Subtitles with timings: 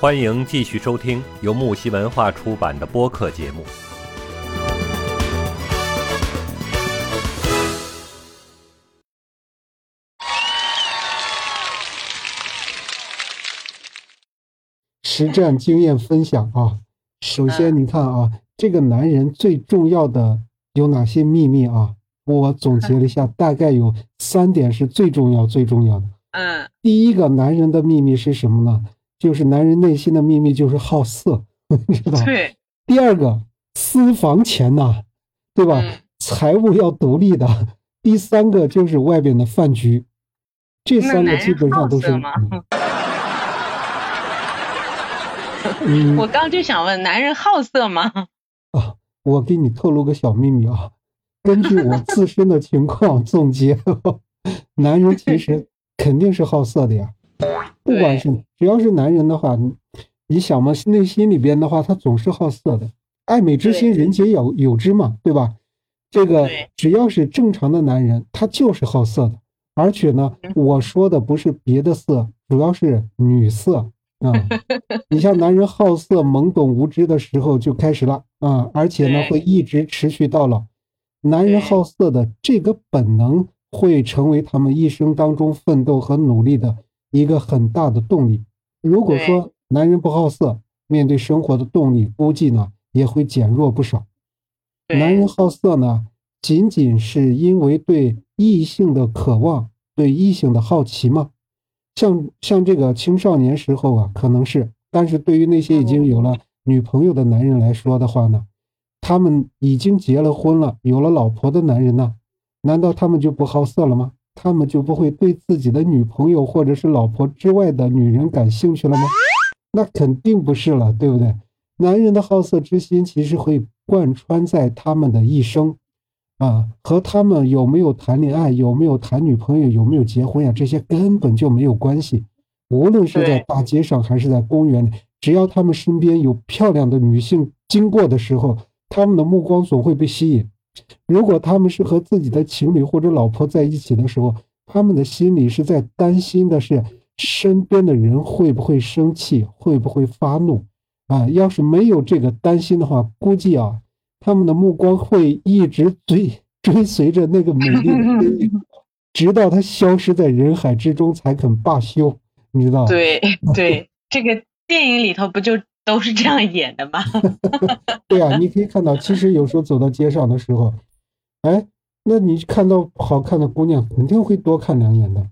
[0.00, 3.62] 欢迎继续收听由木西文化出版的播客节目。
[15.02, 16.78] 实战经验分享啊，
[17.20, 20.40] 首先你看啊，这个男人最重要的
[20.72, 21.94] 有哪些秘密啊？
[22.24, 26.06] 我总结了一下，大概有三点是最重要、最重要的。
[26.30, 28.82] 嗯，第一个，男人的秘密是什么呢？
[29.20, 31.44] 就是男人内心的秘密就是好色，
[31.86, 32.24] 你知道吗？
[32.24, 32.56] 对，
[32.86, 33.42] 第二个，
[33.74, 35.02] 私房钱呐、
[35.54, 35.80] 对吧？
[35.80, 37.46] 嗯财务要独立的。
[38.02, 40.04] 第三个就是外边的饭局，
[40.84, 42.12] 这三个基本上都是。
[46.18, 48.12] 我刚就想问，男人好色吗？
[48.72, 50.90] 啊，我给你透露个小秘密啊，
[51.42, 53.78] 根据我自身的情况总结，
[54.76, 57.08] 男人其实肯定是好色的呀。
[57.94, 59.74] 不管是只要是男人的话，你
[60.28, 62.90] 你想嘛，内心里边的话，他总是好色的。
[63.26, 65.54] 爱美之心，人皆有有之嘛，对吧？
[66.10, 69.34] 这个只要是正常的男人，他就是好色的。
[69.74, 74.32] 而且呢，嗯我说的不是别的色，主要是女色啊。
[75.08, 80.64] 你像男人好色、懵懂无知的时候就开始了啊，而且呢会一直持续到老。
[81.22, 86.76] 男人好色的这个本能会成为他们一生当中奋斗和努力的
[87.10, 88.44] 一个很大的动力。
[88.82, 94.06] 如果说男人不好色，面对生活的动力估计呢也会减弱不少。
[94.88, 96.06] 男人好色呢，
[96.42, 101.30] 仅仅是因为对异性的渴望、对异性的好奇吗？
[101.94, 108.46] 像像这个青少年时候啊，可能是，但是对于那些已经有了女朋友的男人来说的话呢，
[109.00, 112.14] 他们已经结了婚了，有了老婆的男人呢，
[112.62, 114.12] 难道他们就不好色了吗？
[114.34, 119.02] 他们就不会对自己的女朋友或者是老婆之外的女人感兴趣了吗？
[119.72, 121.34] 那肯定不是了，对不对？
[121.78, 125.76] 男人的好色之心其实会贯穿在他们的一生，
[126.38, 132.24] 啊，和他们有没有谈恋爱、有没有谈女朋友、有没有结婚呀，这些根本就没有关系。
[132.68, 134.90] 无论是在大街上还是在公园里，
[135.20, 138.56] 只要他们身边有漂亮的女性经过的时候，
[138.88, 140.48] 他们的目光总会被吸引。
[141.06, 144.34] 如果他们是和自己的情侣或者老婆在一起的时候，
[144.66, 146.82] 他们的心里是在担心的是
[147.18, 150.64] 身边的人会不会生气，会不会发怒。
[151.08, 153.80] 啊，要是没有这个担心的话，估计啊，
[154.20, 156.30] 他们的目光会一直追
[156.62, 158.62] 追随着那个美丽的 身影，
[159.12, 162.16] 直到她消失在人海之中才肯罢休，
[162.52, 162.90] 你知道吧？
[162.90, 163.20] 对
[163.52, 167.00] 对，这个电影里头不就都是这样演的吗？
[168.06, 170.72] 对啊，你可以看到，其实有时候走到街上的时候，
[171.42, 171.66] 哎，
[172.04, 175.26] 那你看到好看的姑娘，肯定会多看两眼的，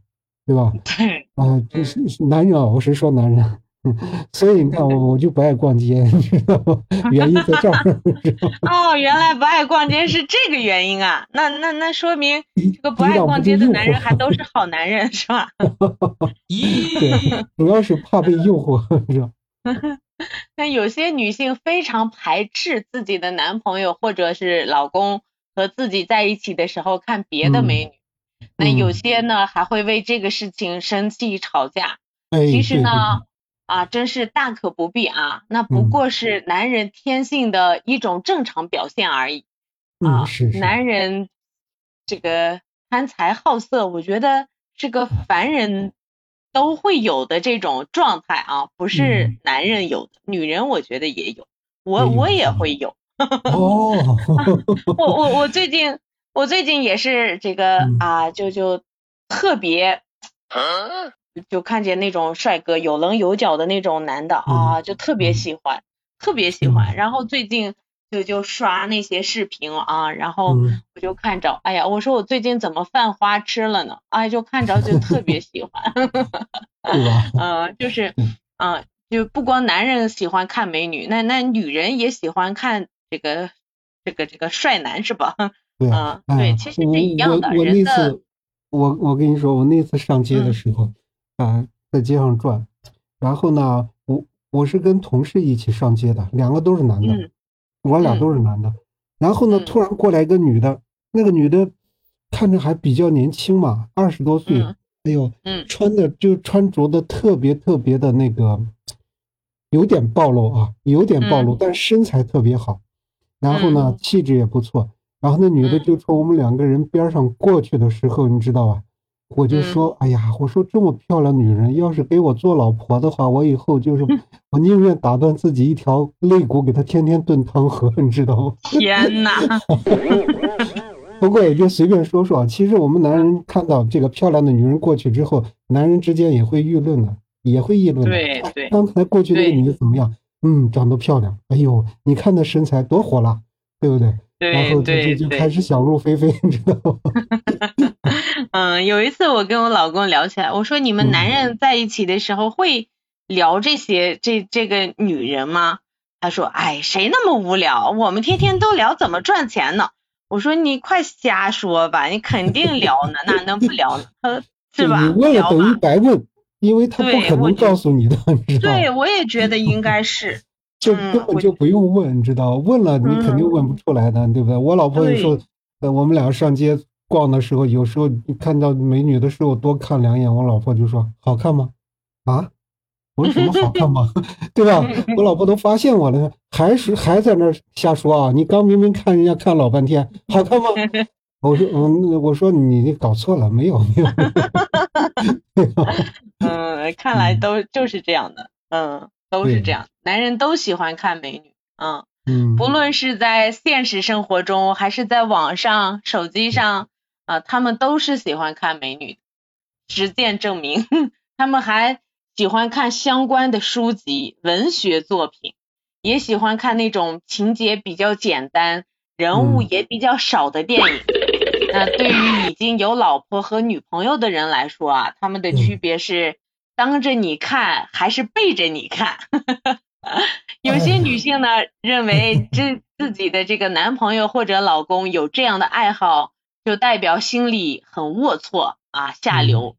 [0.44, 0.72] 对吧？
[0.84, 3.58] 对，啊，这是是男人啊，我是说男人。
[4.34, 6.82] 所以你看，我我就不爱逛街， 你知道吗？
[7.12, 8.00] 原因在这儿，
[8.68, 11.24] 哦，原来不爱逛街是这个原因啊！
[11.32, 15.48] 那那那说明这个不爱逛街的男人还都是好男人，是吧？
[16.48, 19.30] 对，主要是怕被诱惑，你知道。
[20.56, 25.22] 那有些女性非常排斥自己的男朋友或者是老公
[25.54, 31.98] 和自己在一起的时候看别的美女，那有嗯些呢还会为这个事情生气吵架。
[32.30, 32.90] 哎，其实呢，
[33.66, 39.44] 啊，真是大可不必啊，那不嗯过是男人天性的一种正常表现而已。
[40.00, 41.28] 啊嗯，是是，男人
[42.06, 45.92] 这个贪财好色，我觉得是个凡人
[46.58, 51.46] 都会有的这种状态啊，不是嗯男人有的，女人我觉得也有，
[51.84, 52.96] 我也有我也啊会有。
[53.18, 54.16] 哦，
[54.98, 55.98] 我我我最近
[56.34, 58.82] 我最近也是这个嗯啊，就就
[59.28, 60.02] 特别。
[61.48, 65.84] 就看见那种帅哥有棱有角的那种男的啊，就特别嗯喜欢，
[66.18, 66.92] 特别喜欢。
[66.92, 67.74] 嗯然后最近
[68.10, 73.98] 就就刷那些视频啊，然后嗯我就看着，哎呀，我说我最近怎么犯花痴了呢？
[74.08, 75.92] 哎，就看着就特别喜欢？
[77.38, 83.50] 嗯，就是嗯，嗯，就不光男人喜欢看美女，那那女人也喜欢看这个
[84.04, 85.34] 这个这个帅男是吧？
[85.78, 88.22] 对啊，嗯，对，哎其实是一样的，我那次，
[88.70, 90.92] 我我跟你说，我那次上街的嗯时候，
[91.36, 92.66] 啊，在街上转，
[93.20, 97.30] 然后呢，我我是跟同事一起上街的，两个都是男的，嗯
[97.88, 98.72] 我俩嗯都是男的。
[99.18, 99.64] 然后呢，嗯。
[99.64, 100.80] 突然过来一个女的，
[101.12, 101.70] 那个女的
[102.30, 104.76] 看着还比较年轻嘛，二十多岁，嗯。
[105.04, 105.64] 哎呦，嗯。
[105.66, 108.60] 穿的就穿着的特别特别的那个，
[109.70, 111.56] 有点暴露啊，有点暴露，嗯。
[111.58, 112.80] 但身材特别好，
[113.40, 113.96] 然后呢，嗯。
[114.00, 114.90] 气质也不错。
[115.20, 115.82] 然后那女的嗯。
[115.82, 118.82] 就从我们两个人边上过去的时候，你知道吧？
[119.36, 124.04] 我就说，哎呀，我说这么漂亮女人，要是给我做老婆的话，我以后就是
[124.50, 128.54] 我宁愿打断自己一条肋骨，给她天天炖汤喝，你知道吗？
[128.70, 129.32] 天哪！
[131.20, 138.10] 不过也就随便说说，其实我们男人看到这个漂亮的女人过去之后，男人之间也会议论的，也会议论的。
[138.10, 138.68] 对对。
[138.70, 140.14] 刚才过去那个女的怎么样？
[140.42, 141.36] 嗯，长得漂亮。
[141.48, 143.40] 哎呦，你看那身材多火辣，
[143.80, 144.14] 对不对？
[144.38, 144.52] 对。
[144.52, 147.00] 然后就就就开始想入非非，你知道吗？
[148.50, 152.88] 嗯，有一次我跟我老公聊起来，我说你们男人在一起的时候会
[153.26, 155.78] 聊这些这这个女人吗？
[156.20, 157.90] 他说，哎，谁那么无聊？
[157.90, 159.90] 我们天天都聊怎么赚钱呢。
[160.28, 164.42] 我说你快瞎说吧，你肯定聊呢，哪能不聊呢？
[164.74, 165.00] 是吧？
[165.00, 166.26] 你问了等于白问，
[166.60, 168.16] 因为他不可能告诉你的，
[168.46, 170.42] 你知道对，我也觉得应该是，
[170.80, 174.56] 就根本就不用问，你知道问了你肯定问不出来的，对不对？
[174.56, 175.38] 我老婆有时候，
[175.80, 178.08] 呃，我们俩上街逛的时候，有时候
[178.38, 181.70] 看到美女的时候多看两眼，我老婆就说好看吗？
[182.24, 182.50] 啊？
[183.16, 184.12] 我说什么好看吗？
[184.54, 184.86] 对吧？
[185.16, 188.32] 我老婆都发现我了，还是还在那瞎说啊！
[188.32, 190.68] 你刚明明看人家看老半天，好看吗？
[191.40, 194.06] 我说嗯，我说你搞错了，没有没有。
[196.46, 206.88] 嗯，看来都就是这样的，嗯，都是这样，男人都喜欢看美女，嗯嗯，不论是在现实生活中还是在网上、手机上
[207.28, 209.18] 啊，他们都是喜欢看美女。
[209.88, 210.86] 实践证明，
[211.36, 212.00] 他们还。
[212.36, 215.54] 喜欢看相关的书籍、文学作品，
[216.02, 218.84] 也喜欢看那种情节比较简单、
[219.16, 221.00] 人物也比较少的电影。
[221.72, 226.38] 那对于已经有老婆和女朋友的人来说啊，他们的区别是
[226.76, 229.18] 当着你看还是背着你看。
[230.62, 231.48] 有些女性呢
[231.82, 236.30] 认为，这自己的这个男朋友或者老公有这样的爱好，
[236.68, 239.76] 就代表心里很龌龊啊，下流。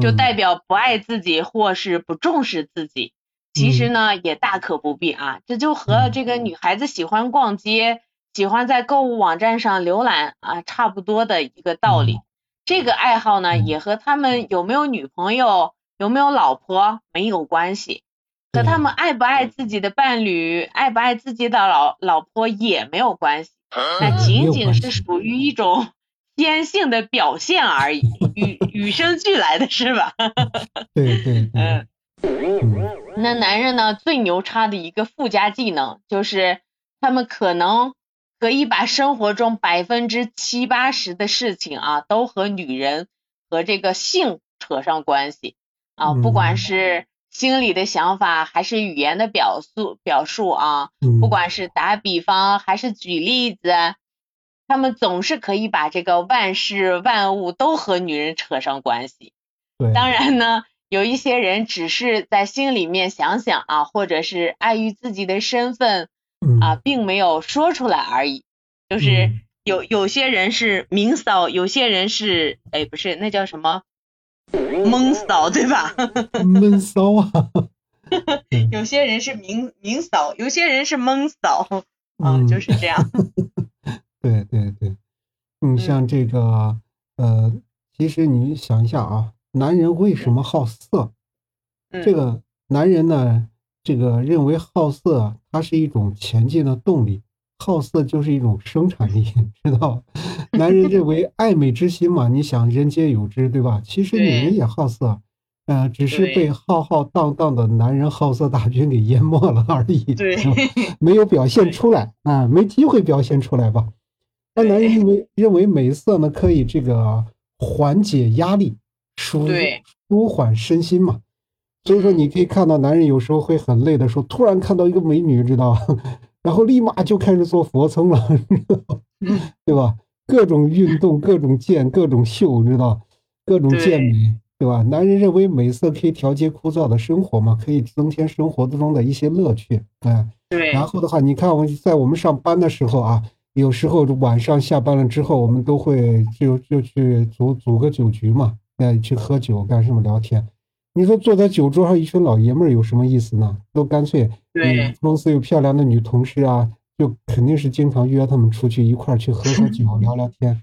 [0.00, 3.12] 就代表不爱自己或是不重视自己，
[3.52, 8.00] 其实呢也大可不必啊，这就和这个女孩子喜欢逛街、
[8.32, 12.20] 喜欢在购物网站上浏览啊差不多的一个道理。
[12.64, 18.02] 这个爱好呢也和他们有没有女朋友、有没有老婆没有关系，
[18.54, 18.90] 和他们。
[18.94, 23.50] 爱不爱自己的伴侣、爱不爱自己的老老婆也没有关系，
[24.00, 25.88] 那仅仅是属于一种。
[26.40, 28.00] 天性的表现而已，
[28.34, 30.14] 与与生俱来的是吧？
[30.94, 31.86] 对对，嗯。
[33.16, 33.94] 那男人呢？
[33.94, 36.60] 最牛叉的一个附加技能就是，
[37.00, 37.94] 他们可能
[38.38, 43.08] 可以把生活中百分之七八十的事情啊，都和女人
[43.48, 45.56] 和这个性扯上关系
[45.96, 50.90] 啊，不管是心里的想法，还是语言的表述表述啊，
[51.20, 53.60] 不管是打比方还是举例子。
[54.70, 59.32] 他们总是可以把这个万事万物都和女人扯上关系。
[59.76, 66.08] 对，当然呢，有一些人只是在心里面想想啊，或者是碍于自己的身份
[66.60, 68.44] 啊，并没有说出来而已。
[68.88, 69.32] 就是
[69.64, 73.82] 有有些人是明骚，有些人是哎，不是那叫什么
[74.52, 75.96] 闷骚，对吧？
[76.46, 77.32] 闷骚啊。
[78.70, 81.66] 有些人是明明骚，有些人是 闷骚
[82.18, 83.10] 啊，就是这样。
[84.20, 84.96] 对对对，
[85.60, 86.76] 你像这个，
[87.16, 87.52] 呃，
[87.96, 91.12] 其实你想一下啊，男人为什么好色？
[92.04, 93.48] 这个男人呢，
[93.82, 97.22] 这个认为好色，它是一种前进的动力，
[97.58, 99.24] 好色就是一种生产力，
[99.64, 100.02] 知道？
[100.52, 103.80] 男人认为 爱美之心嘛，你想人皆有之，对吧？
[103.84, 105.20] 其实女人也好色，
[105.66, 110.36] 嗯，只是被浩浩荡荡的男人好色大军给淹没了而已，对，
[111.00, 113.88] 没有表现出来啊，没机会表现出来吧。
[114.54, 117.24] 那男人认为认为美色呢可以这个
[117.58, 118.76] 缓解压力，
[119.16, 119.46] 舒
[120.08, 121.20] 舒缓身心嘛。
[121.84, 125.76] 所以说你可以看到男人有时候会很累的时候，突然看到一个美女，知道？
[126.42, 128.18] 然后立马就开始做俯卧撑了，
[129.64, 129.94] 对吧？
[130.26, 133.00] 各种运动，各种健，各种秀，知道？
[133.46, 134.82] 各种健美，对吧？
[134.82, 140.26] 男人认为美色可以调节枯燥的生活嘛，可以增添生活中的一些乐趣，哎。
[140.48, 140.72] 对。
[140.72, 143.22] 然后的话，你看我在我们上班的时候啊。
[143.54, 150.46] 有时候晚上下班了之后，我们都会就就去组组个酒局嘛，那，去喝酒干什么聊天？
[150.94, 153.56] 你说坐在酒桌上一群老爷们儿有什么意思呢？
[153.72, 160.60] 都干脆，对，公司有漂亮的女同事啊，就肯定是经常约他们出去一块儿去喝喝酒 聊聊天。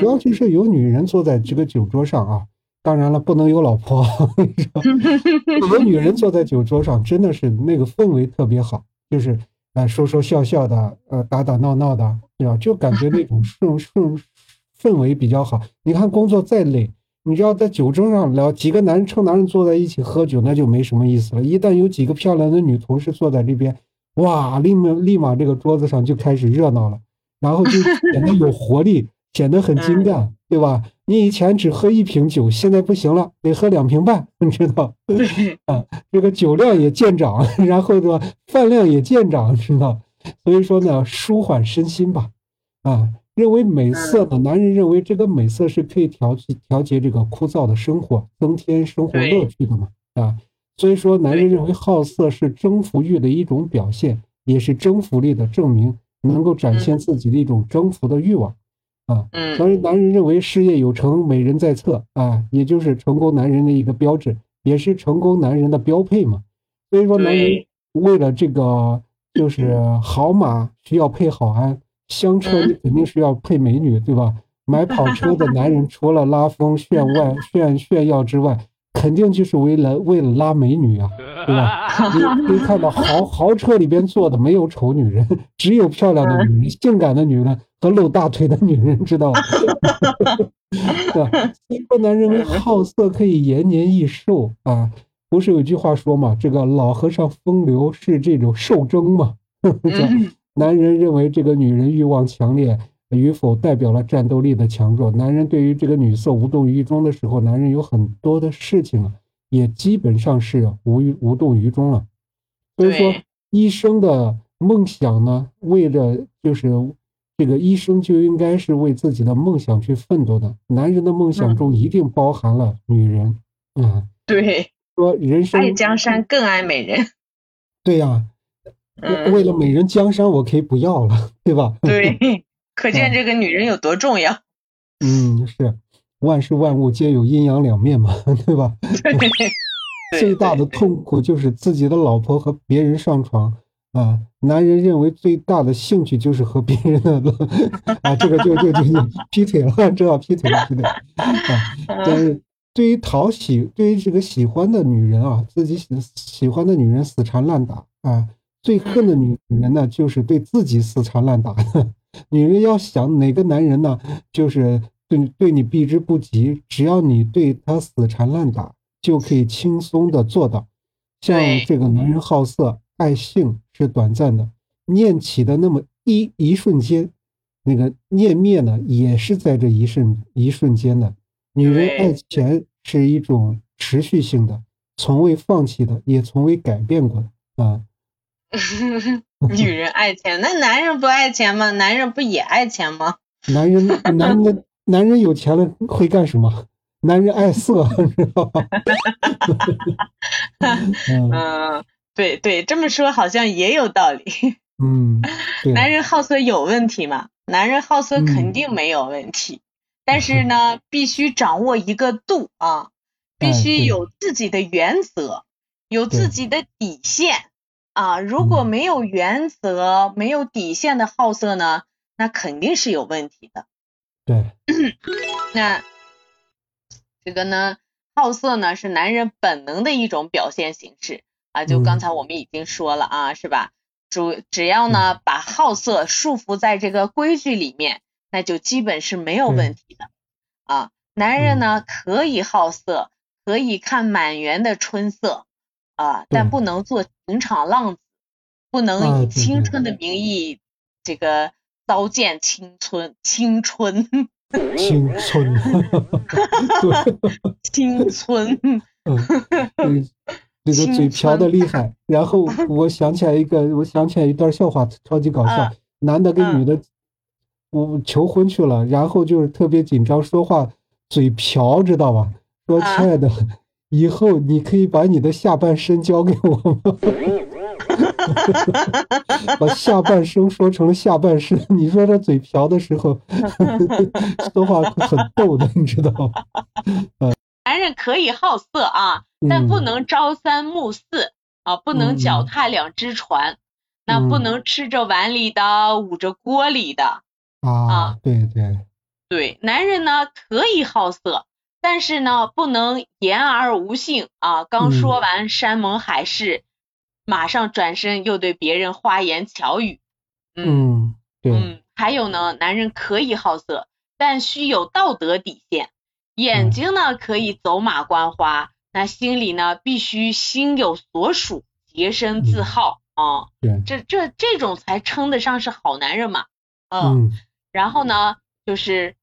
[0.00, 2.42] 主要就是有女人坐在这个酒桌上啊，
[2.82, 4.04] 当然了，不能有老婆。
[5.70, 9.38] 有女人坐在酒桌上，真的是那个氛围特别好，就是。
[9.76, 12.56] 啊，说说笑笑的，呃，打打闹闹的，对吧？
[12.56, 14.18] 就感觉那种 氛氛
[14.80, 15.60] 氛围比较好。
[15.84, 16.90] 你看，工作再累，
[17.24, 21.42] 你只要在酒桌上聊，几个男人臭男人坐在一起喝酒，那就没什么意思了。
[21.42, 23.76] 一旦有几个漂亮的女同事坐在这边，
[24.14, 26.98] 哇，立马立马这个桌子上就开始热闹了，
[27.40, 27.72] 然后就
[28.12, 29.06] 显得有活力，
[29.36, 30.82] 显得很精干，对吧？
[31.04, 34.94] 你以前只喝一瓶酒，现在不行了，得喝两瓶半，你知道？
[35.66, 40.00] 啊，这个酒量也见长， 然后呢，饭量也见长，知道？
[40.42, 42.30] 所以说呢，舒缓身心吧，
[42.82, 43.10] 啊。
[43.34, 46.34] 认为美色的男人认为这个美色是可以调
[46.70, 50.34] 调节这个枯燥的生活，增添生活乐趣的嘛啊，
[50.78, 58.54] 所以说男人认为好色是征服欲的一种表现，也是征服力的证明，能够展现自己的一种征服的欲望
[59.06, 59.26] 啊。
[59.56, 66.42] 所以男人认为事业有成，美人在侧啊，也就是成功男人的一个标志，也是成功男人的标配嘛。
[66.90, 69.02] 所以说男人为了这个
[69.34, 71.78] 就是好马需要配好鞍。
[72.08, 74.32] 香车你肯定是要配美女，对吧？
[74.64, 78.56] 买跑车的男人除了拉风炫外 炫炫耀之外，
[78.92, 81.88] 肯定就是为了为了拉美女啊，对吧？
[82.38, 85.26] 你可以看到豪豪车里边坐的没有丑女人，
[85.56, 89.40] 只有漂亮的女人、性感的女人和露大腿的女人，知道吧？
[91.12, 91.30] 对吧？
[91.68, 94.90] 一个男人为好色可以延年益寿啊，
[95.30, 96.36] 不是有句话说嘛？
[96.38, 99.34] 这个老和尚风流是这种寿征嘛？
[100.54, 102.78] 男人认为这个女人欲望强烈
[103.10, 105.10] 与否代表了战斗力的强弱。
[105.10, 109.12] 男人对于这个女色无动于衷的时候，男人有很多的事情啊，
[109.48, 112.06] 也基本上是无无动于衷了。
[112.76, 113.14] 所以说，
[113.50, 116.70] 医生的梦想呢，为了就是
[117.36, 120.56] 这个医生就应该是为自己的梦想去奋斗的。
[120.68, 123.38] 男人的梦想中一定包含了女人
[123.74, 124.08] 嗯。
[124.26, 127.06] 对，说人生爱江山更爱美人。
[127.84, 128.26] 对呀。
[129.30, 131.76] 为了美人江山，我可以不要了，对吧？
[131.82, 134.38] 对， 可见这个女人有多重要。
[135.00, 135.78] 嗯，是，
[136.26, 138.10] 万事万物皆有阴阳两面嘛，
[138.44, 138.74] 对吧？
[140.20, 143.52] 最大的痛苦就是自己的老婆和别人上床
[143.92, 144.18] 啊。
[144.40, 147.34] 男人认为最大的兴趣就是和别人的
[148.02, 148.82] 啊，这个就就就
[149.30, 150.94] 劈腿了，知道劈腿了，劈腿啊。
[152.04, 152.40] 但是
[152.72, 158.28] 对于讨喜，对于这个喜欢的女人啊，自己喜喜欢的女人死缠烂打啊。
[158.62, 161.88] 最恨的女人呢，就是对自己死缠烂打的。
[162.30, 163.98] 女人要想哪个男人呢，
[164.32, 170.66] 就是对对你避之不及，只要你对他死缠烂打，就可以轻松的做到。
[171.20, 174.48] 像这个男人好色爱性是短暂的，
[174.86, 177.10] 念起的那么一一瞬间，
[177.64, 181.14] 那个念灭呢，也是在这一瞬一瞬间的。
[181.54, 184.62] 女人爱钱是一种持续性的，
[184.96, 187.24] 从未放弃的，也从未改变过
[187.56, 187.80] 的啊。
[189.48, 191.70] 女人爱钱，那男人不爱钱吗？
[191.70, 193.16] 男人不也爱钱吗？
[193.48, 193.86] 男人，
[194.16, 196.66] 男人，男人有钱了会干什么？
[197.00, 198.66] 男人爱色， 知道吧？
[201.08, 204.24] 嗯，对对，这么说好像也有道理。
[204.82, 205.20] 嗯，
[205.74, 207.28] 男人好色有问题吗？
[207.46, 209.60] 男人好色肯定没有问题，
[210.04, 212.88] 但是呢，必须掌握一个度啊，
[213.38, 215.44] 必须有自己的原则，
[215.88, 217.34] 有自己的底线。
[217.92, 221.82] 啊，如果没有原则、没有底线的好色呢，
[222.16, 223.66] 那肯定是有问题的。
[224.26, 224.44] 对，
[225.54, 225.82] 那
[227.24, 227.78] 这个呢，
[228.14, 231.64] 好色呢是男人本能的一种表现形式啊。
[231.64, 233.70] 就刚才我们已经说了啊，是吧？
[234.10, 240.10] 主只要呢把好色束缚在这个规矩里面，那就基本是没有问题的
[240.64, 240.90] 啊。
[241.14, 243.10] 男人呢可以好色，
[243.46, 245.46] 可以看满园的春色。
[245.94, 248.00] 啊，但不能做情场浪子，
[248.70, 250.60] 不能以青春的名义
[251.02, 251.52] 这个
[251.86, 254.08] 糟践青春，青春，
[254.76, 255.54] 青春，
[257.62, 258.58] 青春，
[259.04, 260.08] 嗯，
[260.64, 261.94] 这个 嘴瓢的厉害。
[262.06, 265.70] 然后 我想起来一个，我想起来一段笑话，超级搞笑。
[266.00, 266.80] 男的跟女的，
[267.70, 270.68] 我求婚去了，然后就是特别紧张，说话
[271.08, 272.28] 嘴瓢，知道吧？
[272.66, 273.30] 说亲爱的。
[273.90, 276.98] 以后你可以把你的下半身交给我吗？
[279.58, 283.20] 把下半生说成了下半身， 你说他嘴瓢的时候
[284.52, 287.32] 说话很逗的，你知道吗？
[287.64, 291.02] 男人可以好色啊，但不能朝三暮四
[291.64, 293.58] 啊，不能脚踏两只船，
[294.06, 297.22] 那不能吃着碗里的捂着锅里的
[297.60, 298.16] 啊。
[298.22, 298.78] 对对
[299.28, 301.46] 对，男人呢可以好色。
[301.82, 304.64] 但是呢，不能言而无信啊！
[304.64, 306.64] 刚说完山盟海誓，
[307.26, 310.00] 马上转身又对别人花言巧语。
[310.54, 311.52] 嗯，对。
[311.52, 315.90] 嗯，还有呢，男人可以好色，但需有道德底线，
[316.36, 323.48] 眼睛呢可以走马观花，那心里呢必须心有所属，洁身自好啊。
[323.60, 326.46] 对，这这这种才称得上是好男人嘛。
[326.88, 327.32] 嗯。
[327.72, 329.16] 然后呢，就是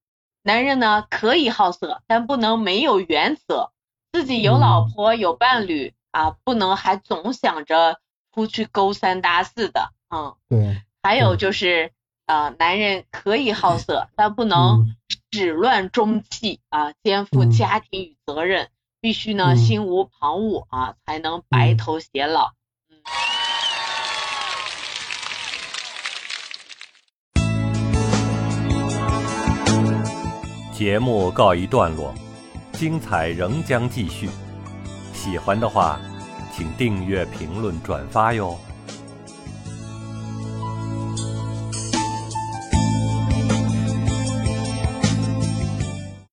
[0.43, 3.71] 男人呢可以好色，但不能没有原则。
[4.11, 7.99] 自己有老婆有伴侣啊，不能还总想着
[8.33, 9.91] 出去勾三搭四的。
[10.09, 10.33] 嗯。
[10.47, 10.81] 对。
[11.03, 11.91] 还有就是。
[12.25, 14.95] 呃，男人可以好色，但不能
[15.33, 18.69] 始乱终弃啊，肩负家庭与责任，
[19.01, 22.53] 必须呢心无旁骛啊，才能白头偕老。
[22.89, 23.01] 嗯
[30.71, 32.15] 节目告一段落，
[32.71, 34.29] 精彩仍将继续。
[35.23, 35.97] 喜欢的话，
[36.51, 38.59] 请订阅、评论、转发哟。